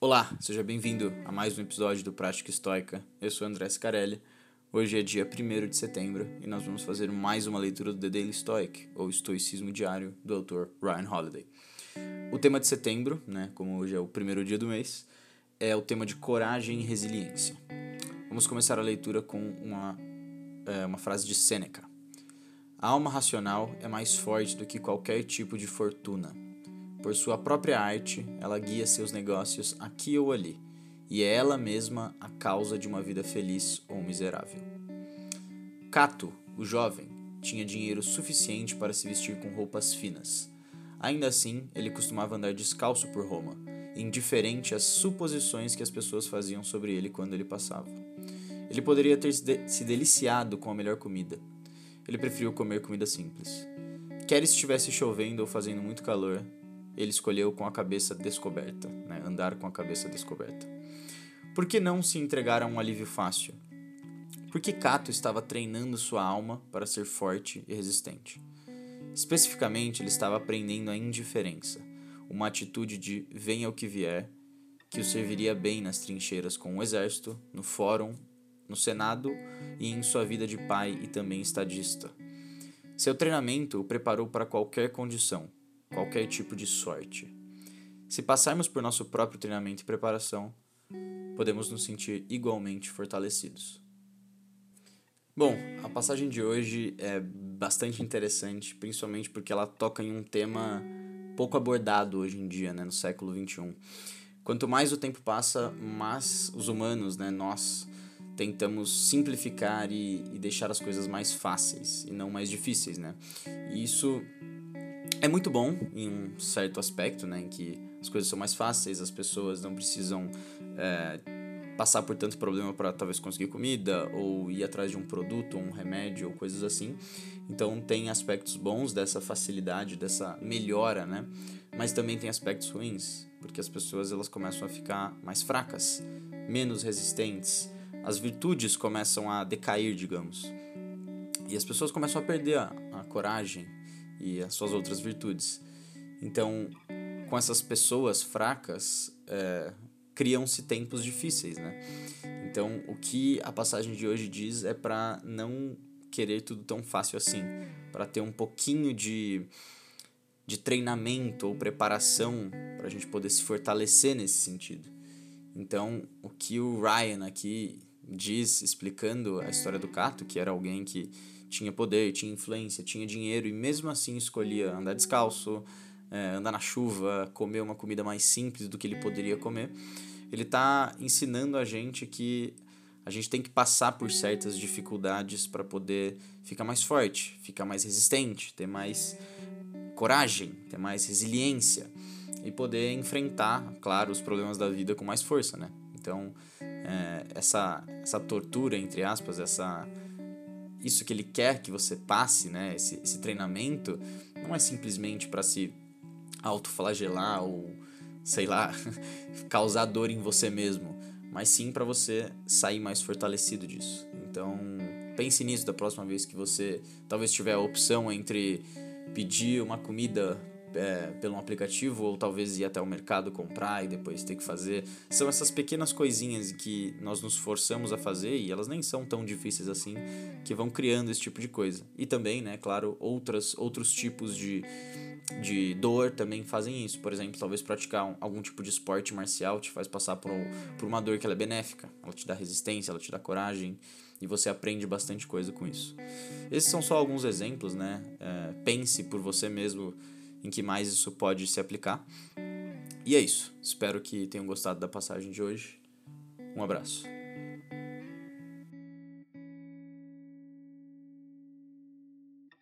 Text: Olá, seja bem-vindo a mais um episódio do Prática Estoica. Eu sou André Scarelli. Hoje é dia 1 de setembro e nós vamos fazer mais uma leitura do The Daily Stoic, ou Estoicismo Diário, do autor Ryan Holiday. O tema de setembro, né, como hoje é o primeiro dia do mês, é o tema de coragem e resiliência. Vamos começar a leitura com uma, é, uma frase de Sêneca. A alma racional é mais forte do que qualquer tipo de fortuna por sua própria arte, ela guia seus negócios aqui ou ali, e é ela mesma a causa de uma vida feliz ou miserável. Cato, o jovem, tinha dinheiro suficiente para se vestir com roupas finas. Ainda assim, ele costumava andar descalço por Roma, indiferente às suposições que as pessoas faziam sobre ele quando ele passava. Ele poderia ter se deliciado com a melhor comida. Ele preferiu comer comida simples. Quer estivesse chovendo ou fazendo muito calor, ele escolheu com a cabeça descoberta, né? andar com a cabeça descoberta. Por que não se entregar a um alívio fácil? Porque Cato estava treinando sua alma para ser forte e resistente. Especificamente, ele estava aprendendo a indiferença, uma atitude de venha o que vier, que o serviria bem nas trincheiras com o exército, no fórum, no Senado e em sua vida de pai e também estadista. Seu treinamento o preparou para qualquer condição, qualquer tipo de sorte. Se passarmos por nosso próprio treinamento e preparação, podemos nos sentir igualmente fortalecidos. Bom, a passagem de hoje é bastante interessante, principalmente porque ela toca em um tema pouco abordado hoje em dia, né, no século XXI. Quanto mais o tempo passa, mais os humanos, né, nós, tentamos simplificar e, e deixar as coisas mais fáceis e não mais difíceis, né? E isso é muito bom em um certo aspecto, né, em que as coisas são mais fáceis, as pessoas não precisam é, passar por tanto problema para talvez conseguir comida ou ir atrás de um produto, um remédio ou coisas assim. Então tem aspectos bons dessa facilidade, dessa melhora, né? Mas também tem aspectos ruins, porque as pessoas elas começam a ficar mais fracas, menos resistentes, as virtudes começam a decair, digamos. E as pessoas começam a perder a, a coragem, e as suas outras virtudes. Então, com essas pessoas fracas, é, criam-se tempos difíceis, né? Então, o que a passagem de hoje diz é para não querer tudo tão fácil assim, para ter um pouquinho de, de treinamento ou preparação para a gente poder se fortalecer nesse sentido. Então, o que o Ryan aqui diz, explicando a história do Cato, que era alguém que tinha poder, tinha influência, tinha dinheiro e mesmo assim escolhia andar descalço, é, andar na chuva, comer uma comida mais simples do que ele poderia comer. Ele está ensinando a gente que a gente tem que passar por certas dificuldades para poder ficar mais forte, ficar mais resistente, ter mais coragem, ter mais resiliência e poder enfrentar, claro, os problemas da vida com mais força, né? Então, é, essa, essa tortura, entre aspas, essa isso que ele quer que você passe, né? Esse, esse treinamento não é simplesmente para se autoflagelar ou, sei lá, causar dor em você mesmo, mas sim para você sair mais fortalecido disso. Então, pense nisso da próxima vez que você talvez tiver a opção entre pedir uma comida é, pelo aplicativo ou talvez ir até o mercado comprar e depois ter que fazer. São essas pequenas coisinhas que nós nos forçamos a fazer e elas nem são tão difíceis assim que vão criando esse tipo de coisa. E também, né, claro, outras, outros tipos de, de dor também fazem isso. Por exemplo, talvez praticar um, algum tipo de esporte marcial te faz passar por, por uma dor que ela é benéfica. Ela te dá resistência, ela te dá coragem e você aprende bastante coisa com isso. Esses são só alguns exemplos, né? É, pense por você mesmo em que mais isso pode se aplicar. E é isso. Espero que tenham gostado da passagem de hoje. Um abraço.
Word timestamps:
Olá, 0.00 0.30
seja 0.38 0.62
bem-vindo 0.62 1.12
a 1.24 1.32
mais 1.32 1.58
um 1.58 1.62
episódio 1.62 2.04
do 2.04 2.12
Prática 2.12 2.50
Estoica. 2.50 3.04
Eu 3.20 3.32
sou 3.32 3.44
André 3.44 3.68
Scarelli. 3.68 4.22
Hoje 4.72 4.96
é 4.96 5.02
dia 5.02 5.28
1 5.28 5.66
de 5.66 5.76
setembro 5.76 6.24
e 6.40 6.46
nós 6.46 6.62
vamos 6.62 6.84
fazer 6.84 7.10
mais 7.10 7.48
uma 7.48 7.58
leitura 7.58 7.92
do 7.92 7.98
The 7.98 8.08
Daily 8.08 8.32
Stoic, 8.32 8.88
ou 8.94 9.10
Estoicismo 9.10 9.72
Diário, 9.72 10.14
do 10.24 10.36
autor 10.36 10.70
Ryan 10.80 11.10
Holiday. 11.10 11.46
O 12.30 12.38
tema 12.38 12.60
de 12.60 12.68
setembro, 12.68 13.20
né, 13.26 13.50
como 13.56 13.76
hoje 13.76 13.96
é 13.96 13.98
o 13.98 14.06
primeiro 14.06 14.44
dia 14.44 14.56
do 14.56 14.68
mês, 14.68 15.04
é 15.58 15.74
o 15.74 15.82
tema 15.82 16.06
de 16.06 16.14
coragem 16.14 16.78
e 16.78 16.84
resiliência. 16.84 17.56
Vamos 18.28 18.46
começar 18.46 18.78
a 18.78 18.82
leitura 18.82 19.20
com 19.20 19.50
uma, 19.60 19.98
é, 20.64 20.86
uma 20.86 20.98
frase 20.98 21.26
de 21.26 21.34
Sêneca. 21.34 21.82
A 22.78 22.86
alma 22.86 23.10
racional 23.10 23.74
é 23.80 23.88
mais 23.88 24.14
forte 24.14 24.56
do 24.56 24.64
que 24.64 24.78
qualquer 24.78 25.24
tipo 25.24 25.58
de 25.58 25.66
fortuna 25.66 26.47
por 27.02 27.14
sua 27.14 27.38
própria 27.38 27.80
arte, 27.80 28.26
ela 28.40 28.58
guia 28.58 28.86
seus 28.86 29.12
negócios 29.12 29.76
aqui 29.78 30.18
ou 30.18 30.32
ali, 30.32 30.58
e 31.08 31.22
é 31.22 31.34
ela 31.34 31.56
mesma 31.56 32.14
a 32.20 32.28
causa 32.28 32.78
de 32.78 32.88
uma 32.88 33.00
vida 33.00 33.22
feliz 33.22 33.82
ou 33.88 34.02
miserável. 34.02 34.60
Cato, 35.90 36.32
o 36.56 36.64
jovem, 36.64 37.08
tinha 37.40 37.64
dinheiro 37.64 38.02
suficiente 38.02 38.74
para 38.76 38.92
se 38.92 39.08
vestir 39.08 39.36
com 39.36 39.54
roupas 39.54 39.94
finas. 39.94 40.50
Ainda 41.00 41.28
assim, 41.28 41.68
ele 41.74 41.90
costumava 41.90 42.36
andar 42.36 42.52
descalço 42.52 43.06
por 43.08 43.24
Roma, 43.24 43.56
indiferente 43.96 44.74
às 44.74 44.82
suposições 44.82 45.74
que 45.74 45.82
as 45.82 45.90
pessoas 45.90 46.26
faziam 46.26 46.62
sobre 46.62 46.92
ele 46.92 47.08
quando 47.08 47.34
ele 47.34 47.44
passava. 47.44 47.88
Ele 48.68 48.82
poderia 48.82 49.16
ter 49.16 49.32
se 49.32 49.84
deliciado 49.84 50.58
com 50.58 50.70
a 50.70 50.74
melhor 50.74 50.96
comida. 50.96 51.38
Ele 52.06 52.18
preferiu 52.18 52.52
comer 52.52 52.82
comida 52.82 53.06
simples. 53.06 53.66
Quer 54.26 54.42
estivesse 54.42 54.92
chovendo 54.92 55.40
ou 55.40 55.48
fazendo 55.48 55.80
muito 55.80 56.02
calor, 56.02 56.44
ele 56.96 57.10
escolheu 57.10 57.52
com 57.52 57.66
a 57.66 57.72
cabeça 57.72 58.14
descoberta, 58.14 58.88
né? 58.88 59.22
andar 59.24 59.54
com 59.56 59.66
a 59.66 59.72
cabeça 59.72 60.08
descoberta. 60.08 60.66
Por 61.54 61.66
que 61.66 61.80
não 61.80 62.02
se 62.02 62.18
entregar 62.18 62.62
a 62.62 62.66
um 62.66 62.78
alívio 62.78 63.06
fácil? 63.06 63.54
Porque 64.50 64.72
Cato 64.72 65.10
estava 65.10 65.42
treinando 65.42 65.96
sua 65.96 66.22
alma 66.22 66.62
para 66.70 66.86
ser 66.86 67.04
forte 67.04 67.64
e 67.68 67.74
resistente. 67.74 68.40
Especificamente, 69.14 70.00
ele 70.00 70.08
estava 70.08 70.36
aprendendo 70.36 70.90
a 70.90 70.96
indiferença, 70.96 71.80
uma 72.30 72.46
atitude 72.46 72.96
de 72.96 73.26
venha 73.30 73.68
o 73.68 73.72
que 73.72 73.86
vier, 73.86 74.30
que 74.90 75.00
o 75.00 75.04
serviria 75.04 75.54
bem 75.54 75.82
nas 75.82 75.98
trincheiras 75.98 76.56
com 76.56 76.76
o 76.76 76.82
exército, 76.82 77.38
no 77.52 77.62
fórum, 77.62 78.14
no 78.68 78.76
Senado 78.76 79.30
e 79.78 79.90
em 79.90 80.02
sua 80.02 80.24
vida 80.24 80.46
de 80.46 80.56
pai 80.56 80.98
e 81.02 81.06
também 81.06 81.40
estadista. 81.40 82.10
Seu 82.96 83.14
treinamento 83.14 83.80
o 83.80 83.84
preparou 83.84 84.26
para 84.26 84.46
qualquer 84.46 84.90
condição, 84.90 85.50
qualquer 85.92 86.26
tipo 86.26 86.54
de 86.54 86.66
sorte. 86.66 87.32
Se 88.08 88.22
passarmos 88.22 88.68
por 88.68 88.82
nosso 88.82 89.04
próprio 89.04 89.38
treinamento 89.38 89.82
e 89.82 89.86
preparação, 89.86 90.54
podemos 91.36 91.70
nos 91.70 91.84
sentir 91.84 92.24
igualmente 92.28 92.90
fortalecidos. 92.90 93.80
Bom, 95.36 95.54
a 95.84 95.88
passagem 95.88 96.28
de 96.28 96.42
hoje 96.42 96.94
é 96.98 97.20
bastante 97.20 98.02
interessante, 98.02 98.74
principalmente 98.74 99.30
porque 99.30 99.52
ela 99.52 99.66
toca 99.66 100.02
em 100.02 100.16
um 100.16 100.22
tema 100.22 100.82
pouco 101.36 101.56
abordado 101.56 102.18
hoje 102.18 102.36
em 102.36 102.48
dia, 102.48 102.72
né, 102.72 102.84
no 102.84 102.90
século 102.90 103.32
XXI. 103.32 103.72
Quanto 104.42 104.66
mais 104.66 104.92
o 104.92 104.96
tempo 104.96 105.20
passa, 105.20 105.70
mais 105.70 106.50
os 106.56 106.66
humanos, 106.66 107.16
né, 107.16 107.30
nós, 107.30 107.86
tentamos 108.38 109.08
simplificar 109.08 109.90
e, 109.90 110.24
e 110.32 110.38
deixar 110.38 110.70
as 110.70 110.78
coisas 110.78 111.08
mais 111.08 111.32
fáceis 111.32 112.04
e 112.04 112.12
não 112.12 112.30
mais 112.30 112.48
difíceis, 112.48 112.96
né? 112.96 113.16
E 113.72 113.82
isso 113.82 114.22
é 115.20 115.28
muito 115.28 115.50
bom 115.50 115.76
em 115.94 116.08
um 116.08 116.38
certo 116.38 116.78
aspecto, 116.78 117.26
né, 117.26 117.40
em 117.40 117.48
que 117.48 117.78
as 118.00 118.08
coisas 118.08 118.28
são 118.28 118.38
mais 118.38 118.54
fáceis, 118.54 119.00
as 119.00 119.10
pessoas 119.10 119.60
não 119.62 119.74
precisam 119.74 120.30
é, 120.76 121.20
passar 121.76 122.02
por 122.02 122.16
tanto 122.16 122.38
problema 122.38 122.72
para 122.72 122.92
talvez 122.92 123.18
conseguir 123.18 123.48
comida 123.48 124.08
ou 124.14 124.50
ir 124.50 124.62
atrás 124.62 124.90
de 124.90 124.96
um 124.96 125.02
produto, 125.02 125.58
um 125.58 125.70
remédio 125.70 126.28
ou 126.28 126.34
coisas 126.34 126.62
assim. 126.62 126.96
Então 127.48 127.80
tem 127.80 128.10
aspectos 128.10 128.56
bons 128.56 128.92
dessa 128.92 129.20
facilidade, 129.20 129.96
dessa 129.96 130.38
melhora, 130.40 131.06
né? 131.06 131.24
Mas 131.76 131.92
também 131.92 132.18
tem 132.18 132.28
aspectos 132.28 132.70
ruins, 132.70 133.26
porque 133.40 133.60
as 133.60 133.68
pessoas 133.68 134.12
elas 134.12 134.28
começam 134.28 134.66
a 134.66 134.68
ficar 134.68 135.16
mais 135.22 135.42
fracas, 135.42 136.02
menos 136.48 136.82
resistentes, 136.82 137.72
as 138.04 138.18
virtudes 138.18 138.76
começam 138.76 139.30
a 139.30 139.44
decair, 139.44 139.94
digamos. 139.94 140.52
E 141.48 141.56
as 141.56 141.64
pessoas 141.64 141.90
começam 141.90 142.20
a 142.20 142.24
perder 142.24 142.58
a, 142.58 142.72
a 142.92 143.04
coragem, 143.04 143.66
e 144.20 144.42
as 144.42 144.54
suas 144.54 144.72
outras 144.72 145.00
virtudes. 145.00 145.60
Então, 146.20 146.68
com 147.28 147.36
essas 147.38 147.62
pessoas 147.62 148.22
fracas, 148.22 149.12
é, 149.26 149.72
criam-se 150.14 150.62
tempos 150.62 151.04
difíceis, 151.04 151.56
né? 151.58 151.80
Então, 152.50 152.82
o 152.88 152.96
que 152.96 153.40
a 153.44 153.52
passagem 153.52 153.94
de 153.94 154.06
hoje 154.06 154.28
diz 154.28 154.64
é 154.64 154.74
para 154.74 155.20
não 155.22 155.76
querer 156.10 156.40
tudo 156.40 156.64
tão 156.64 156.82
fácil 156.82 157.16
assim, 157.16 157.42
para 157.92 158.06
ter 158.06 158.20
um 158.20 158.32
pouquinho 158.32 158.92
de, 158.92 159.46
de 160.46 160.58
treinamento 160.58 161.46
ou 161.46 161.54
preparação 161.54 162.50
para 162.76 162.86
a 162.86 162.90
gente 162.90 163.06
poder 163.06 163.30
se 163.30 163.42
fortalecer 163.42 164.16
nesse 164.16 164.38
sentido. 164.38 164.88
Então, 165.54 166.02
o 166.22 166.28
que 166.28 166.58
o 166.58 166.80
Ryan 166.80 167.26
aqui 167.26 167.80
diz, 168.08 168.62
explicando 168.62 169.40
a 169.40 169.50
história 169.50 169.78
do 169.78 169.88
Cato, 169.88 170.24
que 170.24 170.38
era 170.38 170.50
alguém 170.50 170.84
que 170.84 171.10
tinha 171.48 171.72
poder, 171.72 172.12
tinha 172.12 172.32
influência, 172.32 172.82
tinha 172.84 173.06
dinheiro 173.06 173.46
e 173.46 173.52
mesmo 173.52 173.88
assim 173.90 174.16
escolhia 174.16 174.72
andar 174.74 174.94
descalço, 174.94 175.62
é, 176.10 176.30
andar 176.30 176.52
na 176.52 176.60
chuva, 176.60 177.30
comer 177.34 177.60
uma 177.60 177.74
comida 177.74 178.04
mais 178.04 178.22
simples 178.22 178.68
do 178.68 178.78
que 178.78 178.86
ele 178.86 178.96
poderia 178.96 179.36
comer. 179.36 179.70
Ele 180.30 180.42
está 180.42 180.94
ensinando 181.00 181.56
a 181.56 181.64
gente 181.64 182.06
que 182.06 182.54
a 183.04 183.10
gente 183.10 183.30
tem 183.30 183.40
que 183.40 183.48
passar 183.48 183.92
por 183.92 184.10
certas 184.10 184.58
dificuldades 184.58 185.46
para 185.46 185.64
poder 185.64 186.18
ficar 186.42 186.64
mais 186.64 186.82
forte, 186.82 187.38
ficar 187.42 187.64
mais 187.64 187.84
resistente, 187.84 188.52
ter 188.52 188.66
mais 188.66 189.16
coragem, 189.94 190.52
ter 190.68 190.78
mais 190.78 191.06
resiliência 191.06 191.90
e 192.44 192.52
poder 192.52 192.92
enfrentar, 192.92 193.74
claro, 193.80 194.12
os 194.12 194.20
problemas 194.20 194.58
da 194.58 194.68
vida 194.68 194.94
com 194.94 195.04
mais 195.04 195.22
força, 195.22 195.56
né? 195.56 195.70
Então, 196.08 196.32
é, 196.60 197.26
essa, 197.34 197.84
essa 198.02 198.18
tortura, 198.18 198.78
entre 198.78 199.02
aspas, 199.02 199.38
essa 199.38 199.86
isso 200.82 201.04
que 201.04 201.12
ele 201.12 201.24
quer 201.24 201.60
que 201.60 201.70
você 201.70 201.96
passe, 201.96 202.48
né? 202.48 202.74
Esse, 202.74 202.98
esse 203.02 203.18
treinamento 203.18 203.98
não 204.42 204.54
é 204.54 204.58
simplesmente 204.58 205.28
para 205.28 205.42
se 205.42 205.72
autoflagelar 206.42 207.42
ou, 207.42 207.70
sei 208.24 208.46
lá, 208.46 208.72
causar 209.50 209.84
dor 209.84 210.08
em 210.08 210.20
você 210.20 210.48
mesmo, 210.48 210.96
mas 211.30 211.48
sim 211.48 211.72
para 211.72 211.84
você 211.84 212.32
sair 212.46 212.80
mais 212.80 213.02
fortalecido 213.02 213.66
disso. 213.66 214.08
Então, 214.24 214.56
pense 215.16 215.44
nisso 215.44 215.66
da 215.66 215.74
próxima 215.74 216.06
vez 216.06 216.24
que 216.24 216.36
você 216.36 216.80
talvez 217.06 217.32
tiver 217.32 217.52
a 217.52 217.58
opção 217.58 218.10
entre 218.10 218.62
pedir 219.14 219.60
uma 219.60 219.76
comida 219.76 220.40
é, 220.74 221.08
pelo 221.20 221.36
aplicativo 221.36 222.04
ou 222.04 222.16
talvez 222.16 222.58
ir 222.58 222.64
até 222.64 222.80
o 222.80 222.86
mercado 222.86 223.30
comprar 223.30 223.84
e 223.84 223.88
depois 223.88 224.22
ter 224.22 224.36
que 224.36 224.42
fazer. 224.42 224.84
São 225.10 225.28
essas 225.28 225.50
pequenas 225.50 225.92
coisinhas 225.92 226.52
que 226.52 226.94
nós 227.00 227.20
nos 227.22 227.36
forçamos 227.36 227.92
a 227.92 227.98
fazer 227.98 228.36
e 228.36 228.50
elas 228.50 228.68
nem 228.68 228.82
são 228.82 229.04
tão 229.04 229.24
difíceis 229.24 229.68
assim 229.68 229.94
que 230.44 230.54
vão 230.54 230.70
criando 230.70 231.10
esse 231.10 231.20
tipo 231.20 231.40
de 231.40 231.48
coisa. 231.48 231.84
E 231.96 232.06
também, 232.06 232.42
né, 232.42 232.56
claro, 232.56 232.96
outras, 233.00 233.56
outros 233.56 233.92
tipos 233.92 234.36
de, 234.36 234.62
de 235.42 235.74
dor 235.74 236.10
também 236.10 236.44
fazem 236.44 236.84
isso. 236.84 237.00
Por 237.00 237.12
exemplo, 237.12 237.38
talvez 237.38 237.62
praticar 237.62 238.04
um, 238.04 238.16
algum 238.20 238.42
tipo 238.42 238.62
de 238.62 238.70
esporte 238.70 239.14
marcial 239.14 239.60
te 239.60 239.70
faz 239.70 239.88
passar 239.88 240.16
por, 240.16 240.30
por 240.78 240.86
uma 240.86 241.00
dor 241.00 241.18
que 241.18 241.26
ela 241.26 241.34
é 241.34 241.38
benéfica. 241.38 241.88
Ela 242.02 242.12
te 242.12 242.26
dá 242.26 242.34
resistência, 242.34 242.90
ela 242.90 243.00
te 243.00 243.10
dá 243.10 243.18
coragem 243.18 243.78
e 244.20 244.26
você 244.26 244.48
aprende 244.48 244.86
bastante 244.86 245.26
coisa 245.26 245.52
com 245.52 245.66
isso. 245.66 245.94
Esses 246.50 246.70
são 246.70 246.82
só 246.82 246.96
alguns 246.96 247.24
exemplos, 247.24 247.74
né? 247.74 248.02
É, 248.18 248.52
pense 248.64 249.04
por 249.04 249.20
você 249.20 249.48
mesmo 249.48 249.94
em 250.42 250.50
que 250.50 250.62
mais 250.62 250.88
isso 250.88 251.12
pode 251.12 251.46
se 251.46 251.60
aplicar. 251.60 252.04
E 253.04 253.16
é 253.16 253.20
isso. 253.20 253.54
Espero 253.62 254.00
que 254.00 254.26
tenham 254.26 254.46
gostado 254.46 254.78
da 254.78 254.88
passagem 254.88 255.30
de 255.30 255.42
hoje. 255.42 255.80
Um 256.56 256.62
abraço. 256.62 257.17